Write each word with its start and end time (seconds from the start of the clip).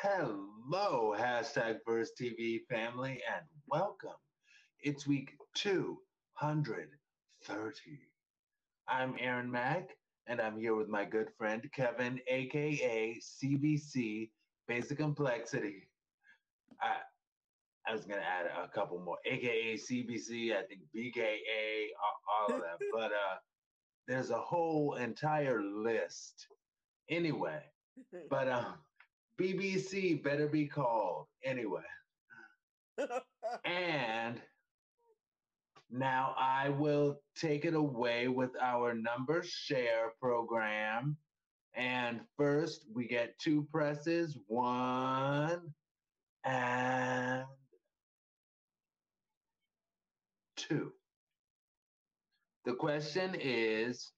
Hello, 0.00 1.12
hashtag 1.18 1.78
VersTEAv 1.84 2.60
family, 2.70 3.20
and 3.34 3.44
welcome. 3.66 4.14
It's 4.80 5.08
week 5.08 5.32
230. 5.56 7.98
I'm 8.86 9.16
Aaron 9.18 9.50
Mack, 9.50 9.88
and 10.28 10.40
I'm 10.40 10.56
here 10.56 10.76
with 10.76 10.88
my 10.88 11.04
good 11.04 11.30
friend 11.36 11.68
Kevin, 11.74 12.20
aka 12.28 13.18
CBC 13.20 14.30
Basic 14.68 14.98
Complexity. 14.98 15.88
I, 16.80 16.98
I 17.88 17.92
was 17.92 18.04
gonna 18.04 18.20
add 18.20 18.46
a 18.46 18.68
couple 18.68 19.00
more, 19.00 19.18
aka 19.26 19.74
CBC, 19.74 20.56
I 20.56 20.62
think 20.62 20.82
BKA, 20.96 21.88
all, 22.00 22.52
all 22.52 22.54
of 22.54 22.62
that, 22.62 22.78
but 22.92 23.10
uh, 23.10 23.38
there's 24.06 24.30
a 24.30 24.38
whole 24.38 24.94
entire 24.94 25.60
list. 25.60 26.46
Anyway, 27.10 27.64
but 28.30 28.48
um. 28.48 28.74
BBC 29.40 30.22
better 30.22 30.48
be 30.48 30.66
called 30.66 31.26
anyway. 31.44 31.82
and 33.64 34.40
now 35.90 36.34
I 36.36 36.68
will 36.70 37.20
take 37.36 37.64
it 37.64 37.74
away 37.74 38.28
with 38.28 38.50
our 38.60 38.94
number 38.94 39.42
share 39.44 40.12
program. 40.20 41.16
And 41.74 42.20
first, 42.36 42.86
we 42.92 43.06
get 43.06 43.38
two 43.38 43.66
presses 43.70 44.36
one 44.48 45.72
and 46.44 47.44
two. 50.56 50.92
The 52.64 52.74
question 52.74 53.36
is 53.40 54.12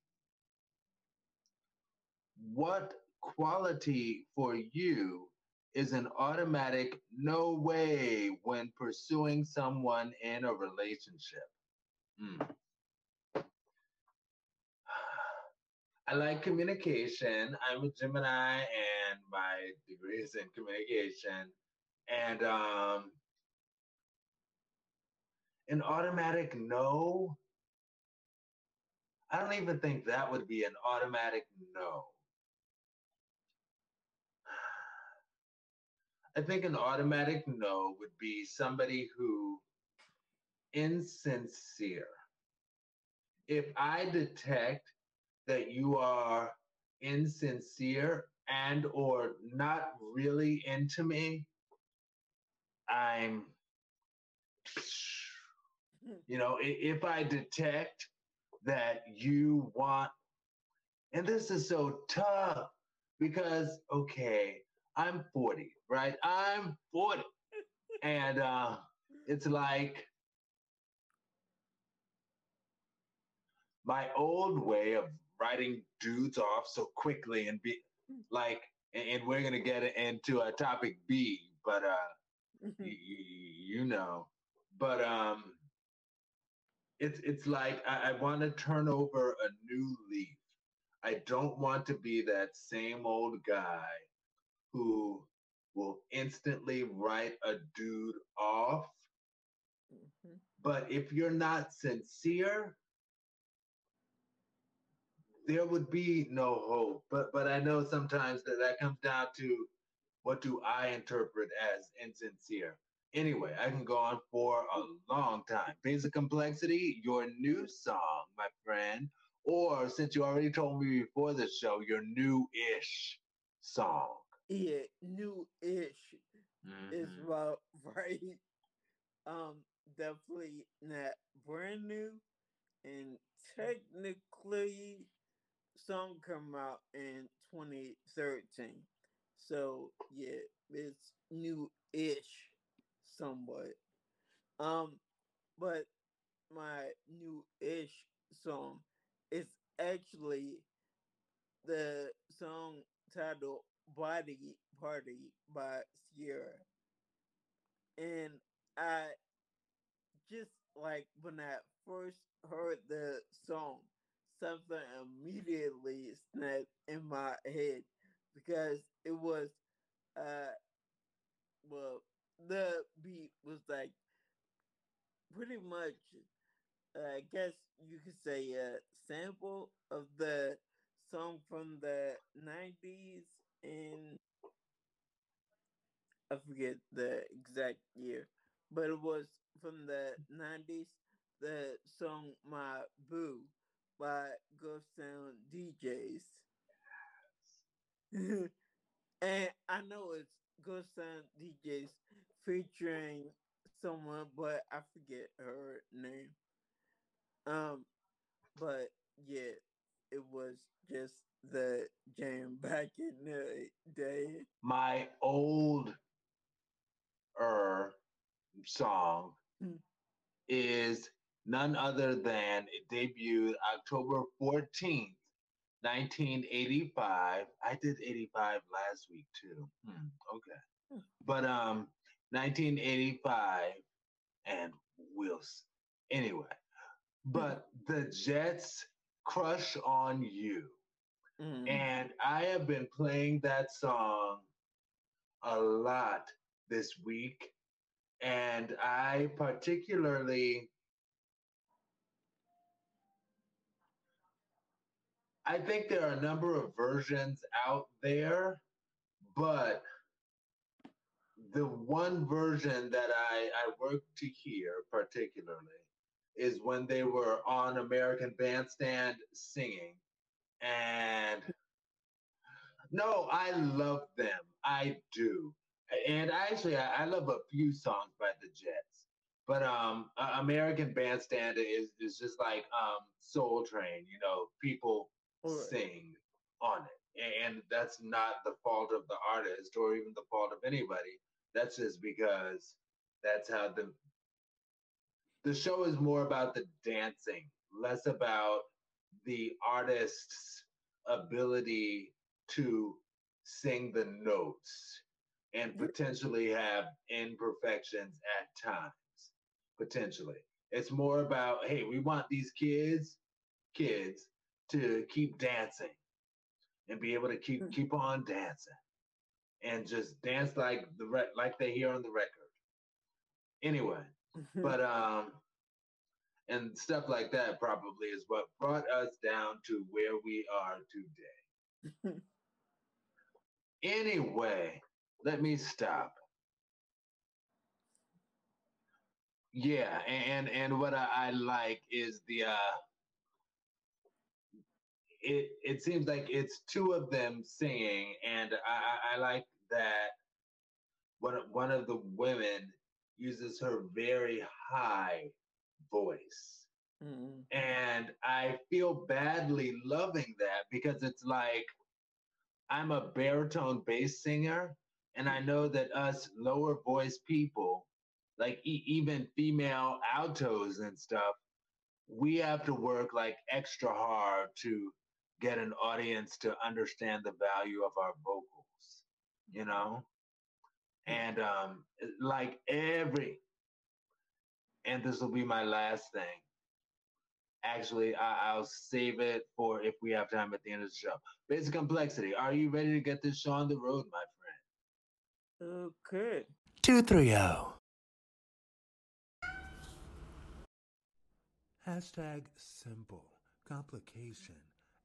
what 2.52 2.94
quality 3.20 4.26
for 4.34 4.56
you 4.72 5.28
is 5.74 5.92
an 5.92 6.08
automatic 6.18 6.98
no 7.16 7.52
way 7.52 8.30
when 8.42 8.72
pursuing 8.76 9.44
someone 9.44 10.12
in 10.22 10.44
a 10.44 10.52
relationship. 10.52 11.48
Mm. 12.22 12.46
I 16.08 16.14
like 16.14 16.42
communication. 16.42 17.56
I'm 17.70 17.84
a 17.84 17.90
Gemini 17.90 18.58
and 18.58 19.20
my 19.30 19.70
degree 19.88 20.16
is 20.16 20.34
in 20.34 20.48
communication. 20.56 21.52
And 22.08 22.42
um, 22.42 23.12
an 25.68 25.82
automatic 25.82 26.52
no, 26.58 27.36
I 29.30 29.38
don't 29.38 29.52
even 29.52 29.78
think 29.78 30.04
that 30.06 30.30
would 30.32 30.48
be 30.48 30.64
an 30.64 30.72
automatic 30.84 31.46
no. 31.72 32.06
I 36.36 36.42
think 36.42 36.64
an 36.64 36.76
automatic 36.76 37.44
no 37.46 37.96
would 38.00 38.16
be 38.20 38.44
somebody 38.44 39.08
who 39.16 39.58
insincere. 40.74 42.06
If 43.48 43.66
I 43.76 44.06
detect 44.06 44.92
that 45.46 45.72
you 45.72 45.98
are 45.98 46.52
insincere 47.02 48.26
and 48.48 48.86
or 48.92 49.32
not 49.42 49.94
really 50.00 50.62
into 50.66 51.04
me, 51.04 51.46
I'm 52.88 53.46
you 56.28 56.38
know, 56.38 56.56
if 56.60 57.04
I 57.04 57.22
detect 57.24 58.06
that 58.64 59.02
you 59.16 59.72
want 59.74 60.10
and 61.12 61.26
this 61.26 61.50
is 61.50 61.68
so 61.68 62.00
tough 62.08 62.68
because 63.18 63.80
okay, 63.92 64.58
I'm 65.00 65.24
40, 65.32 65.72
right? 65.88 66.16
I'm 66.22 66.76
40. 66.92 67.22
and 68.02 68.38
uh, 68.38 68.76
it's 69.26 69.46
like 69.46 70.06
my 73.86 74.08
old 74.16 74.58
way 74.60 74.94
of 74.94 75.04
writing 75.40 75.82
dudes 76.00 76.36
off 76.38 76.68
so 76.68 76.90
quickly 76.96 77.48
and 77.48 77.62
be 77.62 77.78
like, 78.30 78.62
and 78.94 79.26
we're 79.26 79.40
going 79.40 79.54
to 79.54 79.60
get 79.60 79.82
into 79.96 80.40
a 80.40 80.52
topic 80.52 80.98
B, 81.08 81.40
but 81.64 81.82
uh, 81.82 82.66
mm-hmm. 82.66 82.84
y- 82.84 82.96
you 83.66 83.86
know, 83.86 84.26
but 84.78 85.02
um, 85.02 85.44
it's 86.98 87.20
it's 87.20 87.46
like 87.46 87.82
I, 87.88 88.10
I 88.10 88.12
want 88.12 88.40
to 88.42 88.50
turn 88.50 88.88
over 88.88 89.32
a 89.32 89.72
new 89.74 89.96
leaf. 90.10 90.28
I 91.04 91.22
don't 91.26 91.58
want 91.58 91.86
to 91.86 91.94
be 91.94 92.22
that 92.22 92.50
same 92.54 93.06
old 93.06 93.42
guy 93.44 93.84
who 94.72 95.22
will 95.74 95.98
instantly 96.12 96.84
write 96.84 97.34
a 97.44 97.54
dude 97.76 98.14
off. 98.38 98.86
Mm-hmm. 99.92 100.34
But 100.62 100.90
if 100.90 101.12
you're 101.12 101.30
not 101.30 101.72
sincere, 101.72 102.76
there 105.46 105.66
would 105.66 105.90
be 105.90 106.28
no 106.30 106.62
hope. 106.66 107.04
But 107.10 107.32
but 107.32 107.48
I 107.48 107.60
know 107.60 107.84
sometimes 107.84 108.42
that 108.44 108.58
that 108.60 108.78
comes 108.78 108.98
down 109.02 109.26
to 109.38 109.66
what 110.22 110.42
do 110.42 110.60
I 110.64 110.88
interpret 110.88 111.48
as 111.74 111.88
insincere. 112.04 112.76
Anyway, 113.14 113.56
I 113.58 113.70
can 113.70 113.84
go 113.84 113.98
on 113.98 114.20
for 114.30 114.66
a 114.76 115.12
long 115.12 115.42
time. 115.48 115.74
Basic 115.82 116.12
complexity, 116.12 117.00
your 117.02 117.26
new 117.40 117.66
song, 117.66 118.22
my 118.36 118.46
friend, 118.64 119.08
or 119.44 119.88
since 119.88 120.14
you 120.14 120.22
already 120.22 120.50
told 120.50 120.80
me 120.80 121.00
before 121.00 121.32
the 121.32 121.48
show, 121.48 121.80
your 121.80 122.02
new-ish 122.04 123.18
song 123.62 124.19
yeah, 124.50 124.84
new-ish 125.02 126.16
mm-hmm. 126.66 126.94
is 126.94 127.18
about 127.26 127.60
right. 127.84 128.38
Um, 129.26 129.64
definitely 129.98 130.66
not 130.82 131.14
brand 131.46 131.88
new, 131.88 132.12
and 132.84 133.18
technically, 133.56 135.06
song 135.76 136.16
come 136.26 136.54
out 136.56 136.80
in 136.94 137.28
2013. 137.52 138.82
So 139.38 139.92
yeah, 140.10 140.44
it's 140.70 141.14
new-ish, 141.30 142.50
somewhat. 143.04 143.74
Um, 144.60 145.00
but 145.58 145.84
my 146.54 146.90
new-ish 147.08 148.06
song 148.32 148.80
is 149.30 149.48
actually 149.80 150.60
the 151.66 152.12
song 152.30 152.82
titled 153.14 153.62
Body 153.88 154.56
Party 154.80 155.32
by 155.54 155.80
Ciara. 156.16 156.56
And 157.98 158.32
I 158.76 159.06
just 160.30 160.50
like 160.74 161.06
when 161.22 161.40
I 161.40 161.56
first 161.86 162.18
heard 162.50 162.78
the 162.88 163.20
song, 163.46 163.78
something 164.40 164.78
immediately 165.02 166.12
snapped 166.32 166.66
in 166.88 167.04
my 167.08 167.34
head 167.44 167.82
because 168.34 168.78
it 169.04 169.12
was 169.12 169.48
uh 170.16 170.52
well 171.68 172.02
the 172.48 172.84
beat 173.02 173.30
was 173.44 173.60
like 173.68 173.90
pretty 175.34 175.56
much 175.56 175.96
uh, 176.96 177.16
I 177.16 177.22
guess 177.32 177.52
you 177.88 177.98
could 178.04 178.18
say 178.26 178.52
a 178.54 178.78
sample 179.08 179.70
of 179.90 180.06
the 180.18 180.56
song 181.10 181.38
from 181.48 181.78
the 181.80 182.14
90s 182.36 183.24
in 183.62 184.18
I 186.30 186.36
forget 186.36 186.76
the 186.92 187.24
exact 187.30 187.78
year, 187.94 188.28
but 188.70 188.88
it 188.90 189.00
was 189.00 189.26
from 189.60 189.86
the 189.86 190.16
90s. 190.28 190.88
The 191.40 191.78
song 191.86 192.34
My 192.44 192.82
Boo 193.08 193.48
by 193.98 194.30
Ghost 194.58 194.86
Town 194.96 195.34
DJs. 195.50 196.30
and 199.22 199.50
I 199.68 199.80
know 199.82 200.12
it's 200.12 200.30
Ghost 200.62 200.90
Town 200.96 201.24
DJs 201.38 201.92
featuring 202.46 203.32
someone, 203.82 204.26
but 204.36 204.62
I 204.72 204.80
forget 204.92 205.28
her 205.38 205.82
name. 205.92 206.30
Um, 207.46 207.84
but 208.58 208.90
yeah, 209.16 209.52
it 210.10 210.22
was 210.30 210.54
just 210.90 211.14
the 211.50 211.86
jam 212.18 212.58
back 212.62 212.88
in 212.98 213.14
the 213.24 213.68
day. 213.96 214.26
My 214.62 215.08
old 215.22 215.92
er 217.40 217.94
song 218.66 219.32
mm. 219.64 219.78
is 220.48 221.08
none 221.46 221.76
other 221.76 222.14
than 222.14 222.66
it 222.70 222.84
debuted 222.92 223.54
October 223.74 224.22
14th, 224.42 225.14
1985. 225.82 227.44
I 227.64 227.78
did 227.80 227.96
85 228.02 228.60
last 228.72 229.06
week 229.10 229.26
too. 229.40 229.68
Hmm, 229.86 230.08
okay. 230.36 230.60
Hmm. 230.92 230.98
But 231.24 231.44
um 231.44 231.86
1985 232.32 233.72
and 234.46 234.72
Wills. 235.14 235.64
Anyway, 236.10 236.44
but 237.24 237.68
the 237.86 238.12
Jets 238.24 238.84
crush 239.30 239.76
on 239.86 240.22
you. 240.22 240.64
Mm-hmm. 241.40 241.68
And 241.68 242.10
I 242.24 242.42
have 242.46 242.66
been 242.66 242.88
playing 242.96 243.40
that 243.44 243.70
song 243.72 244.38
a 245.44 245.58
lot 245.58 246.24
this 246.68 246.94
week. 247.04 247.50
And 248.22 248.74
I 248.82 249.30
particularly 249.38 250.68
I 255.46 255.58
think 255.58 255.88
there 255.88 256.06
are 256.06 256.12
a 256.12 256.20
number 256.20 256.62
of 256.62 256.76
versions 256.76 257.40
out 257.66 257.86
there, 258.02 258.60
but 259.36 259.82
the 261.52 261.64
one 261.64 262.28
version 262.28 262.90
that 262.90 263.08
I, 263.32 263.48
I 263.48 263.70
work 263.80 264.02
to 264.18 264.26
hear 264.26 264.70
particularly 264.92 265.66
is 266.36 266.60
when 266.62 266.86
they 266.86 267.02
were 267.02 267.40
on 267.46 267.78
American 267.78 268.34
Bandstand 268.38 269.16
singing. 269.32 269.94
And 270.62 271.42
no, 272.90 273.28
I 273.30 273.52
love 273.52 274.02
them. 274.16 274.28
I 274.64 274.96
do. 275.14 275.52
And 276.08 276.30
actually, 276.30 276.76
I, 276.76 277.02
I 277.02 277.04
love 277.04 277.28
a 277.28 277.38
few 277.50 277.72
songs 277.72 278.12
by 278.18 278.30
the 278.40 278.48
Jets. 278.48 279.06
But 279.46 279.64
um, 279.64 280.06
American 280.38 280.92
Bandstand 280.92 281.58
is, 281.58 281.88
is 281.98 282.18
just 282.18 282.38
like 282.38 282.64
um, 282.70 283.00
Soul 283.18 283.66
Train, 283.66 284.06
you 284.06 284.18
know, 284.22 284.46
people 284.62 285.08
right. 285.42 285.56
sing 285.68 286.14
on 286.62 286.82
it. 286.82 287.44
And 287.44 287.60
that's 287.70 287.98
not 288.00 288.44
the 288.44 288.52
fault 288.62 288.90
of 288.94 289.02
the 289.08 289.16
artist 289.34 289.76
or 289.76 289.96
even 289.96 290.12
the 290.14 290.22
fault 290.30 290.50
of 290.52 290.58
anybody. 290.64 291.18
That's 291.54 291.76
just 291.76 292.00
because 292.00 292.74
that's 293.24 293.50
how 293.50 293.70
the 293.74 293.92
the 295.44 295.54
show 295.54 295.84
is 295.84 295.98
more 295.98 296.22
about 296.22 296.54
the 296.54 296.64
dancing, 296.84 297.48
less 297.78 298.06
about 298.06 298.60
the 299.24 299.52
artist's 299.66 300.64
ability 301.08 302.12
to 302.48 302.94
sing 303.44 303.92
the 303.94 304.06
notes 304.22 305.02
and 305.54 305.76
potentially 305.78 306.48
have 306.48 306.84
imperfections 307.10 308.12
at 308.40 308.70
times. 308.70 308.92
Potentially. 309.78 310.36
It's 310.72 310.90
more 310.90 311.20
about, 311.20 311.66
hey, 311.66 311.84
we 311.88 311.98
want 311.98 312.26
these 312.30 312.52
kids, 312.52 313.16
kids, 313.74 314.26
to 314.70 315.04
keep 315.08 315.38
dancing 315.38 315.88
and 316.88 317.00
be 317.00 317.14
able 317.14 317.28
to 317.28 317.36
keep 317.36 317.62
mm-hmm. 317.62 317.72
keep 317.72 317.92
on 317.92 318.24
dancing 318.24 318.72
and 319.62 319.86
just 319.86 320.20
dance 320.22 320.56
like 320.56 320.86
the 320.98 321.06
re- 321.06 321.32
like 321.36 321.58
they 321.58 321.72
hear 321.72 321.90
on 321.90 322.02
the 322.02 322.10
record. 322.10 322.28
Anyway. 323.62 323.98
But 324.62 324.80
um, 324.84 325.32
and 326.48 326.76
stuff 326.76 327.08
like 327.08 327.32
that 327.32 327.60
probably 327.60 328.08
is 328.14 328.24
what 328.28 328.46
brought 328.58 328.84
us 328.90 329.18
down 329.24 329.56
to 329.66 329.84
where 329.90 330.18
we 330.24 330.46
are 330.52 330.78
today. 332.04 332.16
anyway, 333.82 334.80
let 335.24 335.42
me 335.42 335.56
stop. 335.56 336.12
Yeah, 339.52 340.00
and 340.06 340.48
and 340.50 340.78
what 340.80 340.94
I, 340.94 341.08
I 341.14 341.30
like 341.30 341.82
is 341.90 342.22
the 342.28 342.44
uh 342.44 342.76
it 345.22 345.50
it 345.62 345.82
seems 345.82 346.06
like 346.06 346.26
it's 346.30 346.60
two 346.72 346.92
of 346.92 347.10
them 347.10 347.42
singing, 347.44 348.14
and 348.26 348.54
I, 348.54 349.16
I 349.16 349.18
like 349.18 349.46
that 349.70 350.10
one 351.20 351.34
one 351.52 351.70
of 351.70 351.86
the 351.86 352.00
women 352.16 352.72
uses 353.20 353.60
her 353.60 353.82
very 353.94 354.42
high 354.70 355.30
voice. 355.92 356.66
Mm-hmm. 357.04 357.40
And 357.52 358.10
I 358.24 358.58
feel 358.70 358.94
badly 359.08 359.74
loving 359.84 360.34
that 360.38 360.64
because 360.70 361.02
it's 361.02 361.24
like 361.24 361.66
I'm 362.70 362.90
a 362.92 363.08
baritone 363.14 363.82
bass 363.86 364.22
singer, 364.22 364.76
and 365.16 365.28
I 365.28 365.40
know 365.40 365.68
that 365.68 365.92
us 365.94 366.30
lower 366.38 366.78
voice 366.84 367.18
people, 367.26 367.86
like 368.38 368.60
e- 368.64 368.84
even 368.86 369.26
female 369.36 369.98
altos 370.16 370.78
and 370.80 370.98
stuff, 370.98 371.34
we 372.08 372.36
have 372.36 372.64
to 372.64 372.74
work 372.74 373.14
like 373.14 373.36
extra 373.50 373.92
hard 373.92 374.48
to 374.62 374.92
get 375.40 375.58
an 375.58 375.72
audience 375.74 376.36
to 376.38 376.56
understand 376.64 377.22
the 377.24 377.32
value 377.32 377.82
of 377.84 377.92
our 378.00 378.14
vocals, 378.24 379.02
you 379.52 379.64
know? 379.64 380.04
And 381.06 381.38
um, 381.38 381.84
like 382.20 382.60
every, 382.68 383.38
and 384.86 385.02
this 385.02 385.20
will 385.20 385.32
be 385.32 385.44
my 385.44 385.64
last 385.64 386.04
thing. 386.12 386.22
Actually, 387.64 388.14
I, 388.14 388.56
will 388.56 388.64
save 388.64 389.20
it 389.20 389.42
for 389.54 389.82
if 389.82 389.94
we 390.00 390.12
have 390.12 390.30
time 390.30 390.54
at 390.54 390.60
the 390.64 390.72
end 390.72 390.82
of 390.82 390.88
the 390.88 390.94
show. 390.94 391.14
Basic 391.48 391.74
complexity. 391.74 392.34
Are 392.34 392.54
you 392.54 392.70
ready 392.70 392.92
to 392.92 393.00
get 393.00 393.22
this 393.22 393.38
show 393.38 393.52
on 393.52 393.68
the 393.68 393.76
road, 393.76 394.06
my 394.10 394.24
friend? 395.60 395.90
Okay. 396.08 396.44
230. 396.82 397.70
Hashtag 401.86 402.42
simple 402.56 403.24
complication 403.68 404.54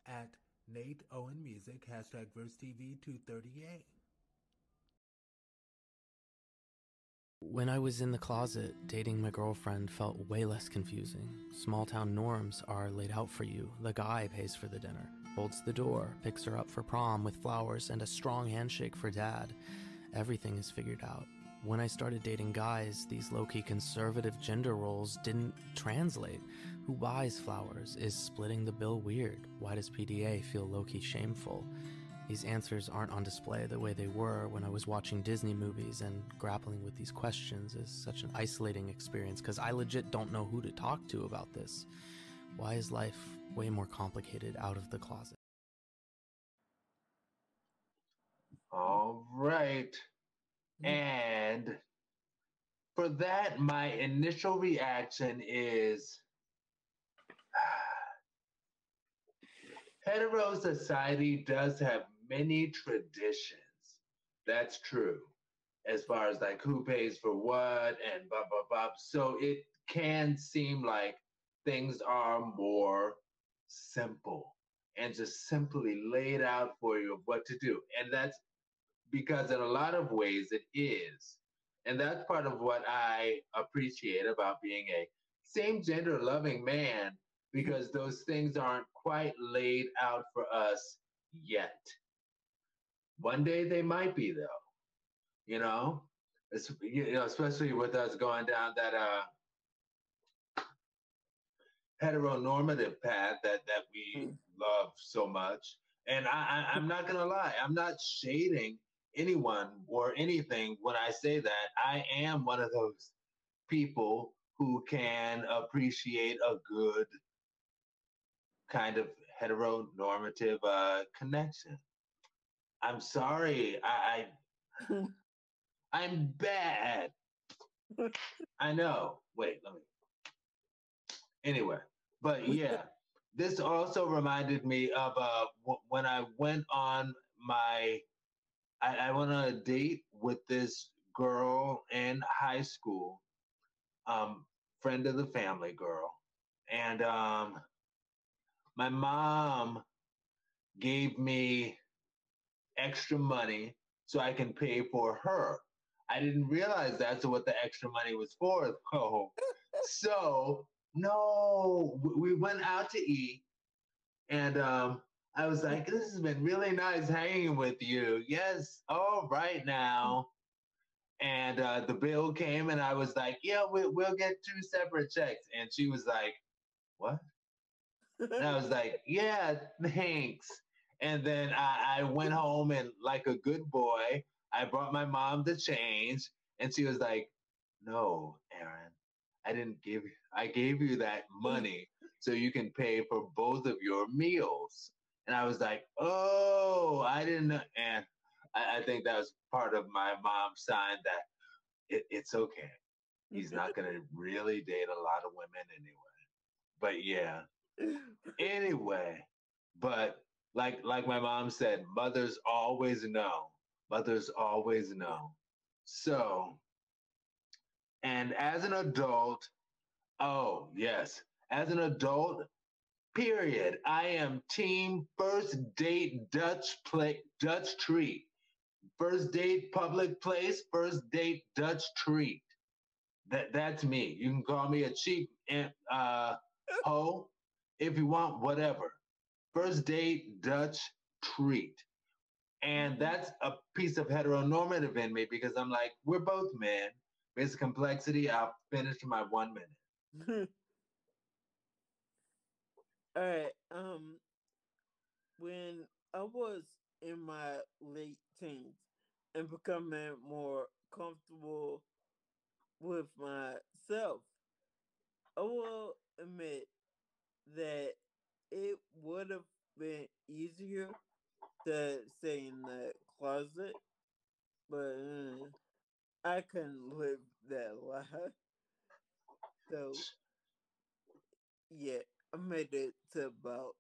at 0.08 0.30
Nate 0.72 1.02
Owen 1.12 1.44
Music, 1.44 1.86
hashtag 1.90 2.28
VersTEAv 2.36 3.02
238. 3.02 3.86
When 7.52 7.70
I 7.70 7.80
was 7.80 8.02
in 8.02 8.12
the 8.12 8.18
closet, 8.18 8.76
dating 8.86 9.22
my 9.22 9.30
girlfriend 9.30 9.90
felt 9.90 10.30
way 10.30 10.44
less 10.44 10.68
confusing. 10.68 11.30
Small 11.52 11.86
town 11.86 12.14
norms 12.14 12.62
are 12.68 12.90
laid 12.90 13.12
out 13.12 13.30
for 13.30 13.44
you. 13.46 13.72
The 13.82 13.94
guy 13.94 14.28
pays 14.34 14.56
for 14.56 14.68
the 14.68 14.80
dinner, 14.80 15.10
holds 15.36 15.62
the 15.62 15.72
door, 15.72 16.16
picks 16.22 16.44
her 16.44 16.58
up 16.58 16.70
for 16.70 16.84
prom 16.84 17.24
with 17.24 17.38
flowers 17.38 17.92
and 17.92 18.02
a 18.02 18.08
strong 18.08 18.48
handshake 18.48 18.96
for 18.96 19.10
dad. 19.10 19.54
Everything 20.14 20.58
is 20.58 20.70
figured 20.70 21.02
out. 21.04 21.28
When 21.64 21.80
I 21.80 21.88
started 21.88 22.24
dating 22.24 22.52
guys, 22.52 23.08
these 23.10 23.32
low 23.32 23.46
key 23.46 23.62
conservative 23.62 24.40
gender 24.42 24.76
roles 24.76 25.18
didn't 25.24 25.54
translate. 25.76 26.42
Who 26.86 26.94
buys 26.94 27.40
flowers? 27.40 27.96
Is 27.96 28.14
splitting 28.16 28.66
the 28.66 28.72
bill 28.72 29.00
weird? 29.00 29.48
Why 29.60 29.76
does 29.76 29.90
PDA 29.90 30.44
feel 30.44 30.66
low 30.66 30.84
key 30.84 31.00
shameful? 31.00 31.66
These 32.28 32.44
answers 32.44 32.90
aren't 32.90 33.12
on 33.12 33.24
display 33.24 33.68
the 33.68 33.80
way 33.80 33.94
they 33.94 34.08
were 34.08 34.48
when 34.48 34.64
I 34.64 34.70
was 34.70 34.88
watching 34.88 35.22
Disney 35.22 35.54
movies, 35.54 36.02
and 36.02 36.24
grappling 36.40 36.84
with 36.84 36.98
these 36.98 37.12
questions 37.12 37.76
is 37.76 37.90
such 37.90 38.24
an 38.24 38.32
isolating 38.34 38.90
experience 38.90 39.42
because 39.42 39.60
I 39.60 39.70
legit 39.70 40.10
don't 40.10 40.32
know 40.32 40.44
who 40.44 40.60
to 40.62 40.72
talk 40.72 41.08
to 41.10 41.26
about 41.26 41.54
this. 41.54 41.86
Why 42.58 42.74
is 42.74 42.92
life 42.92 43.18
way 43.54 43.70
more 43.70 43.86
complicated 43.86 44.56
out 44.60 44.76
of 44.76 44.90
the 44.90 44.98
closet? 44.98 45.38
All 48.72 49.28
right. 49.36 49.96
Mm-hmm. 50.84 50.86
And 50.86 51.78
for 52.96 53.08
that, 53.08 53.60
my 53.60 53.92
initial 53.94 54.58
reaction 54.58 55.44
is 55.48 56.22
hetero 60.06 60.60
society 60.60 61.46
does 61.48 61.80
have 61.80 62.06
many 62.30 62.68
traditions. 62.68 63.60
That's 64.48 64.80
true. 64.82 65.20
As 65.88 66.04
far 66.04 66.28
as 66.28 66.42
like 66.42 66.62
who 66.62 66.84
pays 66.84 67.18
for 67.18 67.36
what 67.36 67.98
and 68.14 68.30
blah, 68.30 68.44
blah, 68.50 68.66
blah. 68.70 68.90
So 68.98 69.38
it 69.40 69.66
can 69.90 70.38
seem 70.38 70.84
like 70.84 71.16
things 71.66 72.02
are 72.08 72.54
more 72.58 73.16
simple 73.68 74.56
and 74.98 75.14
just 75.14 75.48
simply 75.48 76.02
laid 76.12 76.42
out 76.42 76.76
for 76.80 76.98
you 76.98 77.14
of 77.14 77.20
what 77.26 77.46
to 77.46 77.58
do. 77.60 77.82
And 78.02 78.12
that's 78.12 78.38
because 79.12 79.52
in 79.52 79.60
a 79.60 79.66
lot 79.66 79.94
of 79.94 80.12
ways 80.12 80.50
it 80.52 80.64
is. 80.74 81.38
And 81.86 82.00
that's 82.00 82.24
part 82.28 82.46
of 82.46 82.60
what 82.60 82.84
I 82.88 83.40
appreciate 83.56 84.26
about 84.26 84.62
being 84.64 84.86
a 84.90 85.08
same 85.44 85.84
gender 85.84 86.20
loving 86.20 86.66
man 86.66 87.12
because 87.54 87.92
those 87.92 88.24
things 88.24 88.58
aren't 88.58 88.86
quite 88.94 89.34
laid 89.40 89.86
out 90.02 90.24
for 90.34 90.46
us 90.54 90.98
yet. 91.44 91.80
One 93.20 93.44
day 93.44 93.64
they 93.64 93.82
might 93.82 94.16
be 94.16 94.32
though, 94.32 94.62
you 95.48 95.60
know, 95.60 96.04
it's, 96.52 96.72
you 96.82 97.14
know, 97.14 97.26
especially 97.26 97.74
with 97.74 97.96
us 97.96 98.16
going 98.16 98.46
down 98.46 98.74
that 98.76 98.94
uh, 98.94 99.22
heteronormative 102.04 103.02
path 103.02 103.38
that 103.44 103.62
that 103.66 103.86
we 103.94 104.22
mm. 104.22 104.34
love 104.60 104.92
so 104.96 105.28
much. 105.28 105.78
And 106.08 106.28
I, 106.28 106.32
I, 106.32 106.76
I'm 106.76 106.88
not 106.88 107.08
gonna 107.08 107.26
lie, 107.26 107.54
I'm 107.64 107.74
not 107.74 107.96
shading 108.00 108.78
anyone 109.16 109.70
or 109.88 110.14
anything 110.18 110.78
when 110.82 110.96
I 110.96 111.12
say 111.12 111.40
that. 111.40 111.68
I 111.78 112.04
am 112.18 112.46
one 112.46 112.62
of 112.62 112.72
those 112.72 113.12
people 113.70 114.34
who 114.58 114.84
can 114.88 115.44
appreciate 115.50 116.38
a 116.48 116.56
good 116.70 117.08
kind 118.70 118.98
of 118.98 119.08
heteronormative 119.42 120.60
uh, 120.64 121.02
connection. 121.18 121.78
I'm 122.86 123.02
sorry, 123.02 123.80
I, 123.84 124.28
I 124.92 125.06
I'm 125.94 126.28
bad. 126.38 127.12
I 128.60 128.74
know. 128.74 129.22
Wait, 129.36 129.62
let 129.64 129.74
me. 129.74 129.82
Anyway, 131.44 131.80
but 132.22 132.48
yeah, 132.48 132.84
this 133.36 133.60
also 133.60 134.06
reminded 134.08 134.66
me 134.66 134.92
of 134.92 135.14
uh, 135.18 135.46
w- 135.66 135.80
when 135.90 136.06
I 136.06 136.26
went 136.38 136.66
on 136.72 137.16
my 137.40 138.02
I, 138.82 138.96
I 138.98 139.12
went 139.12 139.32
on 139.32 139.46
a 139.46 139.52
date 139.54 140.06
with 140.14 140.46
this 140.48 140.92
girl 141.16 141.86
in 141.92 142.22
high 142.42 142.62
school, 142.62 143.22
um, 144.08 144.46
friend 144.82 145.06
of 145.08 145.16
the 145.18 145.26
family 145.28 145.74
girl, 145.74 146.12
and 146.70 147.02
um, 147.02 147.62
my 148.76 148.90
mom 148.90 149.84
gave 150.80 151.18
me 151.20 151.80
extra 152.78 153.18
money 153.18 153.76
so 154.06 154.20
I 154.20 154.34
can 154.34 154.54
pay 154.54 154.84
for 154.92 155.20
her. 155.24 155.58
I 156.10 156.20
didn't 156.20 156.48
realize 156.48 156.98
that's 156.98 157.26
what 157.26 157.46
the 157.46 157.54
extra 157.64 157.90
money 157.90 158.16
was 158.16 158.36
for, 158.40 158.76
though. 158.94 159.32
so 159.86 160.68
no, 160.94 162.00
we 162.16 162.36
went 162.36 162.62
out 162.66 162.90
to 162.92 163.00
eat, 163.00 163.44
and 164.30 164.58
um, 164.58 165.02
I 165.36 165.48
was 165.48 165.64
like, 165.64 165.86
"This 165.86 166.12
has 166.12 166.22
been 166.22 166.42
really 166.42 166.72
nice 166.72 167.10
hanging 167.10 167.56
with 167.58 167.82
you." 167.82 168.24
Yes, 168.28 168.82
all 168.88 169.28
right 169.30 169.66
now. 169.66 170.28
And 171.22 171.60
uh, 171.60 171.82
the 171.88 171.94
bill 171.94 172.34
came, 172.34 172.70
and 172.70 172.82
I 172.82 172.94
was 172.94 173.16
like, 173.16 173.40
"Yeah, 173.44 173.64
we, 173.72 173.88
we'll 173.88 174.16
get 174.16 174.36
two 174.44 174.62
separate 174.62 175.12
checks." 175.12 175.46
And 175.60 175.70
she 175.74 175.90
was 175.90 176.06
like, 176.06 176.34
"What?" 176.98 177.20
And 178.20 178.46
I 178.46 178.56
was 178.56 178.70
like, 178.70 179.02
"Yeah, 179.08 179.56
thanks." 179.84 180.48
And 181.02 181.24
then 181.24 181.52
I, 181.54 182.00
I 182.00 182.04
went 182.04 182.34
home 182.34 182.72
and, 182.72 182.90
like 183.04 183.28
a 183.28 183.36
good 183.36 183.70
boy, 183.72 184.24
I 184.54 184.66
brought 184.66 184.94
my 184.94 185.06
mom 185.06 185.44
the 185.44 185.56
change, 185.58 186.30
and 186.60 186.74
she 186.74 186.86
was 186.86 187.00
like, 187.00 187.30
"No, 187.84 188.38
Aaron, 188.58 188.92
I 189.46 189.54
didn't 189.54 189.82
give 189.84 190.04
you. 190.04 190.12
I 190.34 190.48
gave 190.48 190.82
you 190.82 190.96
that 190.98 191.24
money 191.42 191.90
so 192.20 192.32
you 192.32 192.52
can 192.52 192.72
pay 192.72 193.04
for 193.10 193.30
both 193.36 193.66
of 193.66 193.78
your 193.82 194.08
meals." 194.10 194.92
And 195.28 195.36
I 195.36 195.46
was 195.46 195.60
like, 195.60 195.84
"Oh, 196.00 197.04
I 197.06 197.26
didn't." 197.26 197.50
know. 197.50 197.62
And 197.76 198.06
I, 198.56 198.78
I 198.78 198.84
think 198.84 199.04
that 199.04 199.18
was 199.18 199.34
part 199.52 199.76
of 199.76 199.86
my 199.94 200.14
mom's 200.24 200.64
sign 200.64 200.98
that 201.04 201.96
it, 201.96 202.04
it's 202.10 202.34
okay. 202.34 202.72
He's 203.30 203.52
not 203.52 203.76
going 203.76 203.92
to 203.92 204.02
really 204.14 204.62
date 204.62 204.88
a 204.88 205.02
lot 205.02 205.26
of 205.26 205.34
women 205.36 205.66
anyway. 205.78 206.16
But 206.80 207.04
yeah. 207.04 207.42
Anyway, 208.40 209.24
but 209.80 210.25
like 210.56 210.80
like 210.84 211.08
my 211.08 211.20
mom 211.20 211.50
said, 211.50 211.86
mothers 211.96 212.40
always 212.46 213.04
know. 213.04 213.48
Mothers 213.92 214.30
always 214.38 214.92
know. 214.96 215.32
So, 215.86 216.58
and 218.04 218.34
as 218.36 218.64
an 218.64 218.74
adult, 218.74 219.48
oh 220.20 220.70
yes, 220.76 221.22
as 221.52 221.72
an 221.72 221.80
adult, 221.80 222.46
period, 223.16 223.80
I 223.86 224.08
am 224.08 224.42
team 224.50 225.08
first 225.18 225.58
date 225.76 226.32
Dutch 226.32 226.78
play 226.86 227.22
Dutch 227.40 227.78
treat. 227.78 228.26
First 229.00 229.32
date 229.32 229.72
public 229.74 230.22
place, 230.22 230.64
first 230.72 231.02
date 231.12 231.44
Dutch 231.56 231.84
treat. 231.98 232.42
That 233.30 233.54
that's 233.54 233.84
me. 233.84 234.18
You 234.20 234.30
can 234.32 234.44
call 234.44 234.70
me 234.70 234.84
a 234.84 234.92
cheap 234.94 235.30
uh 235.92 236.36
hoe 236.84 237.28
if 237.80 237.98
you 237.98 238.06
want, 238.08 238.42
whatever. 238.42 238.92
First 239.56 239.86
date 239.86 240.42
Dutch 240.42 240.80
treat. 241.24 241.86
And 242.62 243.00
that's 243.00 243.32
a 243.42 243.54
piece 243.76 243.98
of 243.98 244.08
heteronormative 244.08 244.98
in 244.98 245.14
me 245.14 245.26
because 245.30 245.58
I'm 245.58 245.70
like, 245.70 245.94
we're 246.06 246.20
both 246.20 246.54
men. 246.56 246.92
Basic 247.36 247.60
complexity, 247.60 248.30
I'll 248.30 248.56
finish 248.72 249.04
my 249.04 249.24
one 249.24 249.54
minute. 249.56 249.70
All 253.16 253.24
right. 253.24 253.54
Um 253.72 254.22
when 255.38 255.88
I 256.14 256.24
was 256.24 256.64
in 257.02 257.22
my 257.22 257.62
late 257.80 258.20
teens 258.40 258.76
and 259.34 259.50
becoming 259.50 260.20
more 260.22 260.70
comfortable 260.92 261.84
with 262.80 263.08
myself, 263.18 264.24
I 265.38 265.42
will 265.42 265.96
admit 266.20 266.68
that 267.56 267.96
it 268.56 268.80
would 269.04 269.32
have 269.32 269.46
been 269.78 270.08
easier 270.30 270.90
to 271.66 272.00
stay 272.20 272.48
in 272.48 272.66
the 272.66 272.94
closet, 273.20 273.78
but 274.70 274.78
uh, 274.96 275.48
I 276.24 276.42
couldn't 276.42 276.98
live 276.98 277.20
that 277.50 277.76
life. 277.84 278.34
So, 279.70 280.06
yeah, 281.70 282.00
I 282.34 282.38
made 282.38 282.74
it 282.74 282.94
to 283.14 283.28
about 283.28 283.76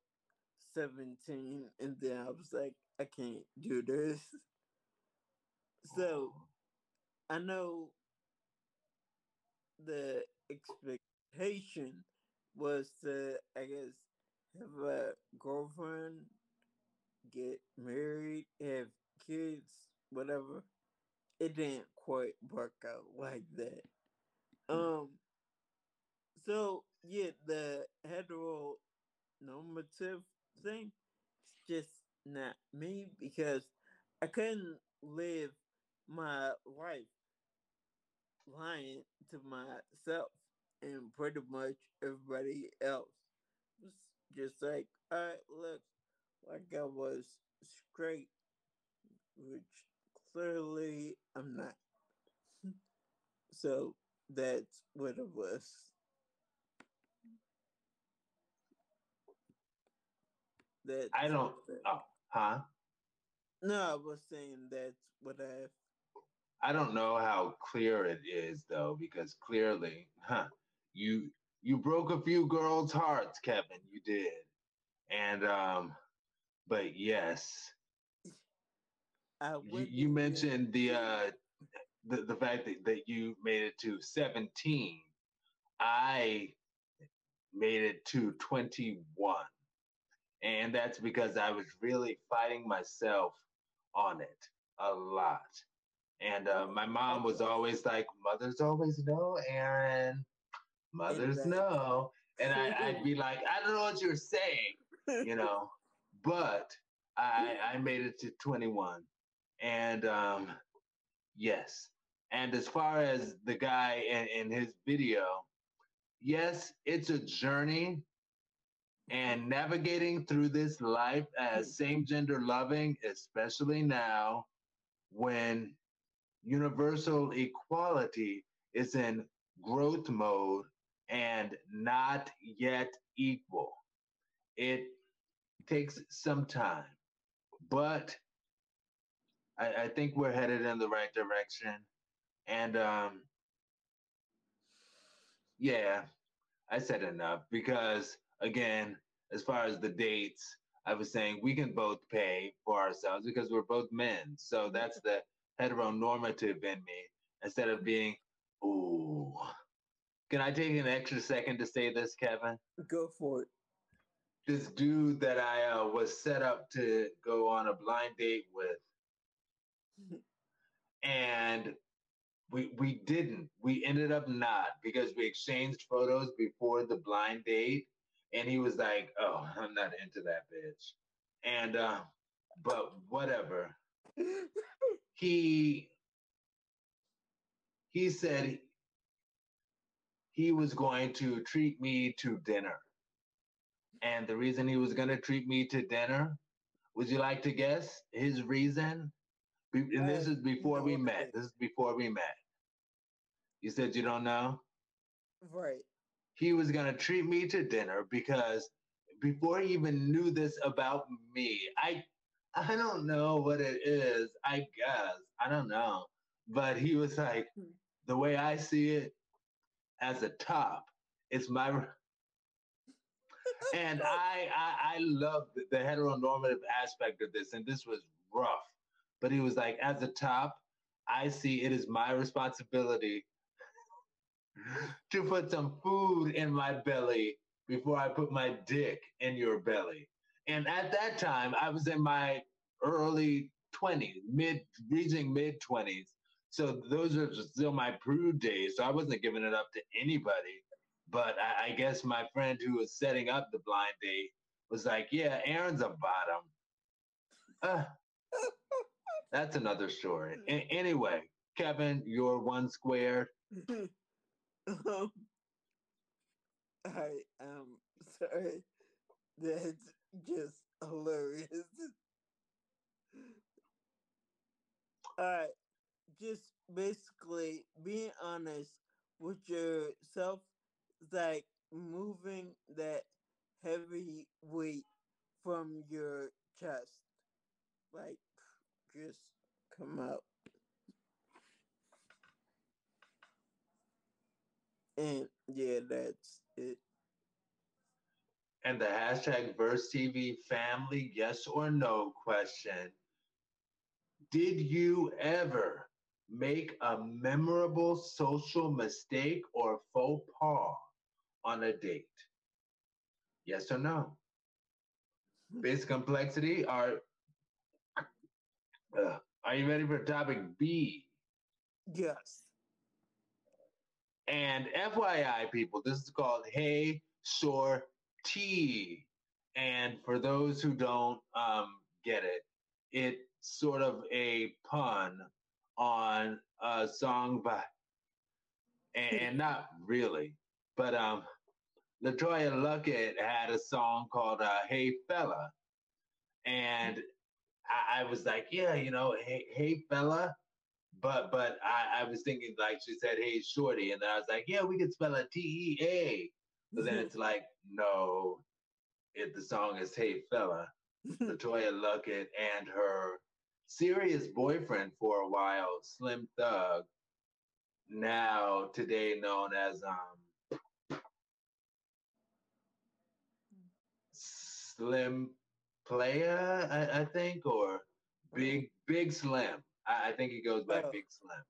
17, 0.73 1.71
and 1.79 1.97
then 2.01 2.17
I 2.17 2.31
was 2.31 2.53
like, 2.53 2.73
I 2.99 3.05
can't 3.05 3.45
do 3.59 3.81
this. 3.81 4.21
So, 5.85 6.33
I 7.29 7.39
know 7.39 7.93
the 9.85 10.25
expectation 10.49 12.03
was 12.55 12.91
to, 13.01 13.37
I 13.57 13.65
guess, 13.65 13.93
have 14.59 14.87
a 14.89 15.13
girlfriend, 15.39 16.25
get 17.33 17.59
married, 17.77 18.45
have 18.61 18.87
kids, 19.27 19.69
whatever. 20.11 20.63
It 21.39 21.55
didn't 21.55 21.87
quite 21.95 22.35
work 22.49 22.73
out 22.85 23.05
like 23.17 23.43
that. 23.57 23.83
Um, 24.69 25.09
so 26.45 26.83
yeah, 27.03 27.31
the 27.45 27.85
heteronormative 28.07 28.77
thing 30.63 30.91
is 30.91 31.59
just 31.67 32.01
not 32.25 32.55
me 32.73 33.09
because 33.19 33.65
I 34.21 34.27
couldn't 34.27 34.77
live 35.01 35.51
my 36.07 36.51
life 36.65 37.07
lying 38.47 39.03
to 39.31 39.39
myself 39.43 40.31
and 40.81 41.13
pretty 41.15 41.39
much 41.49 41.75
everybody 42.03 42.69
else 42.81 43.09
just 44.35 44.61
like, 44.61 44.87
right, 45.11 45.35
look, 45.49 45.81
like 46.49 46.67
I 46.77 46.83
was 46.83 47.25
straight, 47.65 48.29
which 49.37 49.63
clearly 50.33 51.15
I'm 51.35 51.55
not. 51.55 51.75
so 53.51 53.93
that's 54.29 54.83
what 54.93 55.17
it 55.17 55.29
was. 55.33 55.69
That 60.85 61.09
I 61.19 61.27
don't. 61.27 61.53
Oh, 61.85 62.01
huh? 62.29 62.59
No, 63.61 63.81
I 63.81 63.95
was 63.95 64.19
saying 64.31 64.67
that's 64.69 65.01
what 65.21 65.37
I. 65.41 65.67
I 66.61 66.71
don't 66.71 66.93
know 66.93 67.17
how 67.17 67.55
clear 67.59 68.05
it 68.05 68.21
is 68.31 68.65
though, 68.69 68.97
because 68.99 69.35
clearly, 69.45 70.07
huh? 70.21 70.45
You 70.93 71.31
you 71.65 71.77
broke 71.77 72.11
a 72.11 72.21
few 72.21 72.47
girls' 72.47 72.93
hearts, 72.93 73.39
Kevin. 73.41 73.79
You 73.91 74.01
did, 74.05 74.33
and 75.11 75.45
um, 75.45 75.93
but 76.67 76.97
yes, 76.97 77.71
you, 79.67 79.87
you 79.89 80.09
mentioned 80.09 80.73
the 80.73 80.91
uh 80.91 81.31
the, 82.07 82.23
the 82.23 82.35
fact 82.35 82.65
that, 82.65 82.85
that 82.85 83.07
you 83.07 83.35
made 83.43 83.63
it 83.63 83.77
to 83.79 84.01
17 84.01 85.01
i 85.79 86.49
made 87.53 87.83
it 87.83 88.05
to 88.05 88.33
21 88.33 89.35
and 90.43 90.73
that's 90.75 90.99
because 90.99 91.37
I 91.37 91.51
was 91.51 91.65
really 91.81 92.19
fighting 92.29 92.67
myself 92.67 93.33
on 93.95 94.21
it 94.21 94.37
a 94.79 94.93
lot. 94.93 95.41
And 96.21 96.47
uh, 96.47 96.67
my 96.67 96.85
mom 96.85 97.23
was 97.23 97.41
always 97.41 97.85
like, 97.85 98.07
"Mothers 98.23 98.61
always 98.61 98.99
know, 99.05 99.39
Aaron. 99.49 100.25
Mothers 100.95 101.37
exactly. 101.37 101.51
know." 101.51 102.11
And 102.39 102.53
I, 102.53 102.91
would 102.91 103.03
be 103.03 103.15
like, 103.15 103.39
"I 103.39 103.65
don't 103.65 103.75
know 103.75 103.81
what 103.81 104.01
you're 104.01 104.15
saying," 104.15 104.75
you 105.07 105.35
know. 105.41 105.69
but 106.23 106.71
I, 107.17 107.55
I 107.73 107.77
made 107.77 108.01
it 108.01 108.19
to 108.19 108.31
21, 108.41 109.01
and 109.61 110.05
um, 110.05 110.47
yes. 111.35 111.89
And 112.31 112.53
as 112.53 112.67
far 112.67 112.99
as 112.99 113.35
the 113.45 113.55
guy 113.55 114.03
in, 114.09 114.27
in 114.27 114.51
his 114.51 114.73
video, 114.85 115.23
yes, 116.21 116.73
it's 116.85 117.09
a 117.09 117.19
journey 117.19 118.01
and 119.09 119.47
navigating 119.47 120.25
through 120.25 120.49
this 120.49 120.81
life 120.81 121.27
as 121.39 121.67
mm. 121.67 121.73
same 121.73 122.05
gender 122.05 122.41
loving, 122.41 122.97
especially 123.09 123.83
now 123.83 124.45
when 125.11 125.73
universal 126.43 127.31
equality 127.31 128.43
is 128.73 128.95
in 128.95 129.23
growth 129.63 130.09
mode 130.09 130.65
and 131.09 131.55
not 131.71 132.31
yet 132.41 132.93
equal. 133.17 133.73
It 134.57 134.85
takes 135.67 136.01
some 136.09 136.45
time, 136.45 136.85
but 137.69 138.15
I, 139.59 139.85
I 139.85 139.89
think 139.89 140.15
we're 140.17 140.31
headed 140.31 140.63
in 140.65 140.79
the 140.79 140.89
right 140.89 141.13
direction. 141.13 141.75
And 142.47 142.77
um, 142.77 143.21
yeah, 145.59 146.03
I 146.71 146.79
said 146.79 147.03
enough 147.03 147.43
because 147.51 148.17
again, 148.41 148.97
as 149.33 149.43
far 149.43 149.65
as 149.65 149.79
the 149.79 149.89
dates, 149.89 150.57
I 150.85 150.93
was 150.95 151.11
saying 151.11 151.39
we 151.41 151.55
can 151.55 151.73
both 151.73 151.99
pay 152.11 152.53
for 152.65 152.81
ourselves 152.81 153.25
because 153.25 153.51
we're 153.51 153.63
both 153.63 153.89
men. 153.91 154.35
So 154.37 154.69
that's 154.73 154.99
the 155.01 155.21
heteronormative 155.61 156.63
in 156.63 156.79
me 156.79 157.01
instead 157.43 157.69
of 157.69 157.83
being, 157.83 158.15
ooh. 158.63 159.33
Can 160.29 160.41
I 160.41 160.51
take 160.51 160.75
an 160.75 160.87
extra 160.87 161.19
second 161.19 161.59
to 161.59 161.65
say 161.65 161.93
this, 161.93 162.15
Kevin? 162.15 162.57
Go 162.89 163.09
for 163.17 163.43
it. 163.43 163.47
This 164.47 164.67
dude 164.67 165.19
that 165.21 165.39
I 165.39 165.65
uh, 165.65 165.87
was 165.87 166.21
set 166.21 166.41
up 166.41 166.69
to 166.71 167.09
go 167.23 167.47
on 167.47 167.67
a 167.67 167.73
blind 167.73 168.15
date 168.17 168.45
with, 168.53 168.77
and 171.03 171.73
we 172.51 172.71
we 172.77 173.01
didn't. 173.05 173.49
We 173.61 173.83
ended 173.85 174.11
up 174.11 174.27
not 174.27 174.67
because 174.83 175.11
we 175.15 175.25
exchanged 175.25 175.85
photos 175.89 176.31
before 176.37 176.85
the 176.85 176.97
blind 176.97 177.43
date, 177.45 177.87
and 178.33 178.47
he 178.47 178.59
was 178.59 178.77
like, 178.77 179.09
"Oh, 179.19 179.47
I'm 179.59 179.73
not 179.73 179.91
into 180.01 180.21
that 180.21 180.43
bitch," 180.53 180.93
and 181.43 181.75
uh, 181.75 181.99
but 182.63 182.93
whatever. 183.09 183.75
he 185.13 185.89
he 187.93 188.09
said 188.09 188.59
he 190.35 190.51
was 190.51 190.73
going 190.73 191.13
to 191.13 191.41
treat 191.41 191.81
me 191.81 192.13
to 192.19 192.37
dinner. 192.45 192.77
And 194.01 194.27
the 194.27 194.35
reason 194.35 194.67
he 194.67 194.77
was 194.77 194.93
going 194.93 195.07
to 195.07 195.17
treat 195.17 195.47
me 195.47 195.65
to 195.67 195.81
dinner, 195.81 196.37
would 196.95 197.09
you 197.09 197.17
like 197.17 197.41
to 197.43 197.51
guess 197.51 198.01
his 198.11 198.43
reason? 198.43 199.11
And 199.73 200.07
this 200.07 200.27
is 200.27 200.39
before 200.41 200.83
we 200.83 200.95
met. 200.95 201.31
This 201.33 201.45
is 201.45 201.53
before 201.59 201.95
we 201.95 202.09
met. 202.09 202.35
You 203.61 203.71
said 203.71 203.95
you 203.95 204.03
don't 204.03 204.23
know? 204.23 204.59
Right. 205.51 205.83
He 206.35 206.53
was 206.53 206.71
going 206.71 206.85
to 206.85 206.93
treat 206.93 207.25
me 207.25 207.47
to 207.47 207.63
dinner 207.63 208.05
because 208.11 208.69
before 209.21 209.59
he 209.59 209.73
even 209.73 210.11
knew 210.11 210.31
this 210.31 210.57
about 210.63 211.05
me, 211.33 211.59
I 211.77 212.03
I 212.55 212.75
don't 212.75 213.05
know 213.05 213.37
what 213.37 213.59
it 213.59 213.79
is. 213.85 214.29
I 214.45 214.59
guess. 214.59 215.15
I 215.43 215.49
don't 215.49 215.67
know. 215.67 216.05
But 216.47 216.77
he 216.77 216.95
was 216.95 217.17
like, 217.17 217.47
hmm. 217.57 217.71
the 218.05 218.15
way 218.15 218.37
I 218.37 218.55
see 218.55 218.89
it, 218.91 219.13
as 220.05 220.23
a 220.23 220.29
top, 220.29 220.85
it's 221.31 221.49
my 221.49 221.69
and 223.75 224.01
I, 224.03 224.47
I 224.55 224.95
I 224.95 224.97
love 224.99 225.47
the, 225.71 225.77
heteronormative 225.77 226.59
aspect 226.83 227.21
of 227.21 227.31
this, 227.33 227.53
and 227.53 227.65
this 227.65 227.85
was 227.85 228.01
rough. 228.33 228.69
But 229.21 229.31
he 229.31 229.39
was 229.39 229.55
like, 229.55 229.77
as 229.81 230.01
a 230.03 230.07
top, 230.07 230.57
I 231.07 231.29
see 231.29 231.63
it 231.63 231.71
is 231.71 231.87
my 231.87 232.11
responsibility 232.11 233.25
to 235.11 235.23
put 235.23 235.49
some 235.51 235.73
food 235.83 236.33
in 236.35 236.51
my 236.53 236.73
belly 236.73 237.37
before 237.67 237.97
I 237.97 238.09
put 238.09 238.31
my 238.31 238.55
dick 238.67 239.01
in 239.21 239.35
your 239.35 239.59
belly. 239.59 240.07
And 240.47 240.67
at 240.67 240.91
that 240.91 241.17
time, 241.17 241.55
I 241.59 241.69
was 241.69 241.87
in 241.87 242.01
my 242.01 242.41
early 242.83 243.51
20s, 243.73 244.21
mid 244.31 244.61
reaching 244.91 245.33
mid 245.33 245.55
20s. 245.61 246.05
So 246.49 246.81
those 246.89 247.15
are 247.17 247.33
still 247.35 247.73
my 247.73 247.97
prude 248.01 248.39
days. 248.39 248.75
So 248.77 248.83
I 248.83 248.91
wasn't 248.91 249.21
giving 249.21 249.43
it 249.43 249.53
up 249.53 249.67
to 249.73 249.81
anybody. 250.01 250.61
But 251.09 251.37
I, 251.39 251.67
I 251.67 251.71
guess 251.75 252.03
my 252.03 252.27
friend 252.33 252.59
who 252.65 252.77
was 252.77 252.97
setting 252.97 253.29
up 253.29 253.49
the 253.51 253.59
blind 253.59 253.93
date 254.01 254.31
was 254.71 254.85
like, 254.85 255.09
"Yeah, 255.11 255.41
Aaron's 255.45 255.81
a 255.81 255.89
bottom." 255.89 256.41
Uh, 257.61 257.85
that's 259.31 259.55
another 259.55 259.89
story. 259.89 260.37
A- 260.49 260.67
anyway, 260.71 261.21
Kevin, 261.57 262.03
you're 262.05 262.39
one 262.39 262.69
squared. 262.69 263.27
um, 263.69 263.89
I 266.85 267.23
am 267.41 267.77
sorry. 268.07 268.63
That's 269.37 269.91
just 270.27 270.61
hilarious. 270.81 271.49
All 275.17 275.25
right 275.25 275.49
just 276.19 276.49
basically 276.73 277.65
being 277.81 278.11
honest 278.21 278.75
with 279.19 279.47
yourself, 279.47 280.41
like 281.11 281.45
moving 281.71 282.55
that 282.75 283.03
heavy 283.63 284.27
weight 284.41 284.85
from 285.43 285.83
your 285.89 286.31
chest. 286.59 286.99
Like, 287.93 288.19
just 288.95 289.19
come 289.77 289.99
out. 289.99 290.23
And 294.97 295.27
yeah, 295.47 295.79
that's 295.87 296.41
it. 296.57 296.77
And 298.65 298.81
the 298.81 298.85
hashtag 298.85 299.55
VersTEAv 299.55 300.39
family 300.45 301.11
yes 301.15 301.47
or 301.47 301.69
no 301.71 302.11
question. 302.11 302.93
Did 304.31 304.59
you 304.59 305.11
ever 305.19 305.84
make 306.29 306.75
a 306.81 306.97
memorable 307.03 307.95
social 307.95 308.71
mistake 308.71 309.41
or 309.53 309.79
faux 309.93 310.25
pas 310.39 310.75
on 311.43 311.63
a 311.63 311.73
date? 311.73 312.05
Yes 313.45 313.71
or 313.71 313.77
no? 313.77 314.17
Base 315.61 315.85
complexity 315.85 316.65
are 316.65 316.95
uh, 318.97 319.17
are 319.43 319.55
you 319.55 319.67
ready 319.67 319.85
for 319.85 319.99
topic 319.99 320.39
B? 320.57 321.05
Yes. 321.93 322.43
And 324.27 324.65
FYI, 324.75 325.51
people, 325.51 325.81
this 325.85 325.99
is 325.99 326.09
called 326.09 326.43
Hey 326.51 327.01
Shore 327.23 327.83
T. 328.25 329.05
And 329.55 329.97
for 330.03 330.17
those 330.17 330.61
who 330.61 330.73
don't 330.73 331.19
um, 331.35 331.67
get 332.03 332.23
it, 332.23 332.41
it's 332.91 333.21
sort 333.41 333.83
of 333.83 334.01
a 334.11 334.53
pun 334.69 335.19
on 335.77 336.39
a 336.61 336.87
song 336.87 337.41
by, 337.43 337.61
and, 338.95 339.37
not 339.37 339.65
really, 339.85 340.33
but 340.77 340.95
um, 340.95 341.23
LeToya 342.03 342.51
Luckett 342.51 343.13
had 343.19 343.49
a 343.49 343.59
song 343.59 344.07
called 344.11 344.41
uh, 344.41 344.59
"Hey 344.69 344.93
Fella," 345.07 345.49
and 346.45 346.97
I, 347.69 348.01
I, 348.01 348.03
was 348.09 348.25
like, 348.25 348.47
yeah, 348.51 348.75
you 348.75 348.91
know, 348.91 349.15
hey, 349.25 349.45
hey 349.55 349.83
fella, 349.89 350.33
but 351.01 351.31
but 351.31 351.57
I, 351.63 352.01
I 352.01 352.09
was 352.09 352.21
thinking 352.23 352.55
like 352.59 352.79
she 352.85 352.97
said, 352.97 353.17
hey 353.17 353.41
shorty, 353.41 353.91
and 353.91 354.01
then 354.01 354.09
I 354.09 354.15
was 354.15 354.25
like, 354.29 354.45
yeah, 354.47 354.63
we 354.63 354.77
could 354.77 354.93
spell 354.93 355.15
it 355.15 355.31
T 355.31 355.39
E 355.79 355.85
A, 355.85 356.31
but 356.73 356.85
then 356.85 356.97
it's 356.97 357.15
like, 357.15 357.43
no, 357.69 358.39
if 359.15 359.33
the 359.33 359.41
song 359.41 359.77
is 359.77 359.95
"Hey 359.95 360.21
Fella," 360.29 360.67
LeToya 361.21 361.71
Luckett 361.71 362.27
and 362.37 362.67
her 362.67 363.19
serious 363.67 364.27
boyfriend 364.27 364.91
for 364.99 365.21
a 365.21 365.29
while, 365.29 365.79
Slim 365.81 366.27
Thug, 366.37 366.83
now 367.89 368.69
today 368.73 369.19
known 369.21 369.49
as 369.53 369.81
um 369.83 370.99
Slim 374.77 375.29
Player, 375.87 376.67
I, 376.71 377.01
I 377.01 377.05
think, 377.05 377.45
or 377.45 377.81
Big 378.33 378.69
Big 378.87 379.13
Slim. 379.13 379.63
I, 379.87 380.09
I, 380.09 380.11
think 380.13 380.31
he 380.31 380.41
goes 380.41 380.63
by 380.63 380.81
oh. 380.83 380.89
Big 380.91 381.05
Slim. 381.09 381.43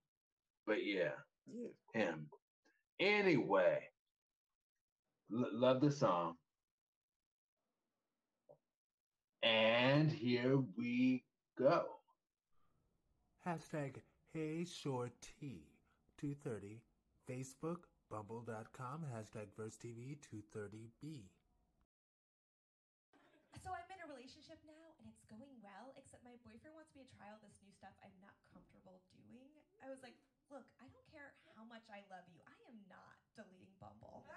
But 0.68 0.86
yeah, 0.86 1.12
yeah. 1.48 2.02
him. 2.02 2.28
Anyway, 3.00 3.80
l- 5.34 5.50
love 5.54 5.82
the 5.82 5.92
song. 5.92 6.36
And 9.42 10.12
here 10.12 10.58
we 10.78 11.24
go. 11.58 11.86
Hashtag 13.46 14.02
HeyShorTEA230. 14.34 16.82
Facebook, 17.30 17.86
Bumble.com, 18.10 19.06
hashtag 19.14 19.54
VersTEAv230B. 19.54 21.30
So 23.62 23.70
I'm 23.70 23.86
in 23.90 24.02
a 24.02 24.10
relationship 24.10 24.58
now 24.66 24.98
and 24.98 25.06
it's 25.06 25.22
going 25.30 25.54
well, 25.62 25.94
except 25.94 26.26
my 26.26 26.34
boyfriend 26.42 26.74
wants 26.74 26.90
me 26.98 27.06
to 27.06 27.12
try 27.14 27.30
all 27.30 27.38
this 27.46 27.62
new 27.62 27.70
stuff 27.70 27.94
I'm 28.02 28.18
not 28.18 28.34
comfortable 28.50 29.06
doing. 29.14 29.54
I 29.78 29.94
was 29.94 30.02
like, 30.02 30.18
look, 30.50 30.66
I 30.82 30.90
don't 30.90 31.06
care 31.14 31.30
how 31.54 31.70
much 31.70 31.86
I 31.90 32.02
love 32.10 32.26
you. 32.34 32.42
I 32.50 32.58
am 32.66 32.82
not 32.90 33.14
deleting 33.38 33.70
Bumble. 33.78 34.26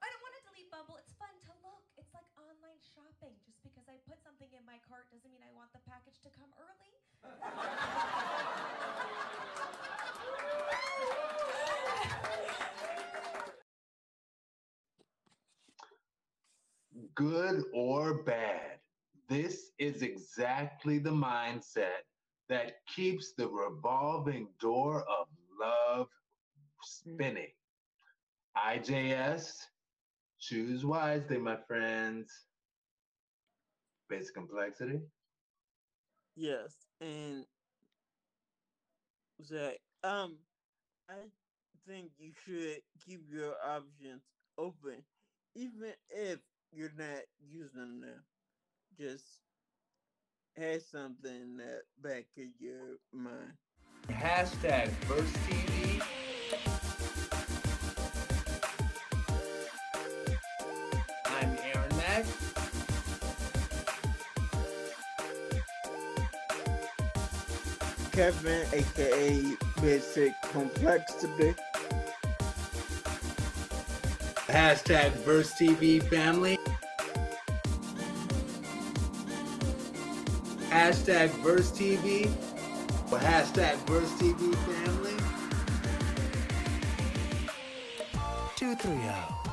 I 0.00 0.08
don't 0.08 0.22
want 0.24 0.32
to 0.40 0.42
delete 0.48 0.72
Bumble. 0.72 0.96
It's 0.96 1.12
fun 1.20 1.36
to 1.44 1.52
look. 1.60 1.84
It's 2.00 2.08
like 2.16 2.24
online 2.40 2.80
shopping. 2.80 3.36
Just 3.44 3.60
because 3.60 3.84
I 3.84 4.00
put 4.08 4.16
something 4.24 4.48
in 4.56 4.64
my 4.64 4.79
cart 4.90 5.06
doesn't 5.12 5.30
mean 5.30 5.42
I 5.46 5.54
want 5.54 5.72
the 5.72 5.78
package 5.88 6.18
to 6.24 6.30
come 6.36 6.50
early. 6.58 6.90
Good 17.14 17.62
or 17.72 18.22
bad, 18.24 18.80
this 19.28 19.70
is 19.78 20.02
exactly 20.02 20.98
the 20.98 21.10
mindset 21.10 22.02
that 22.48 22.72
keeps 22.92 23.32
the 23.36 23.46
revolving 23.48 24.48
door 24.60 25.02
of 25.02 25.28
love 25.60 26.08
spinning. 26.82 27.52
Mm. 28.56 28.82
IJS, 28.82 29.52
Choose 30.40 30.86
wisely, 30.86 31.38
my 31.38 31.58
friends. 31.68 32.30
Basic 34.10 34.34
complexity. 34.34 34.98
Yes, 36.34 36.74
and 37.00 37.44
Zach, 39.46 39.76
um, 40.02 40.36
I 41.08 41.14
think 41.86 42.10
you 42.18 42.32
should 42.44 42.78
keep 43.06 43.20
your 43.32 43.54
options 43.64 44.22
open, 44.58 45.04
even 45.54 45.92
if 46.10 46.40
you're 46.72 46.90
not 46.98 47.22
using 47.48 48.00
them. 48.00 48.24
Just 48.98 49.24
have 50.56 50.82
something 50.82 51.30
in 51.30 51.56
the 51.56 51.80
back 52.02 52.26
of 52.36 52.48
your 52.58 52.98
mind. 53.12 53.52
Hashtag 54.08 54.88
Verse 55.06 55.32
TV. 55.46 56.02
I'm 61.26 61.56
Aaron 61.62 61.96
Mack. 61.96 62.59
Kevin, 68.20 68.66
aka 68.74 69.56
Basic 69.80 70.34
Complexity. 70.52 71.54
Hashtag 74.46 75.10
VersTEAv 75.24 76.02
family. 76.10 76.58
Hashtag 80.68 81.30
VersTEAv. 81.40 82.28
Hashtag 83.08 83.76
VersTEAv 83.86 84.54
family. 84.68 85.16
230. 88.56 89.49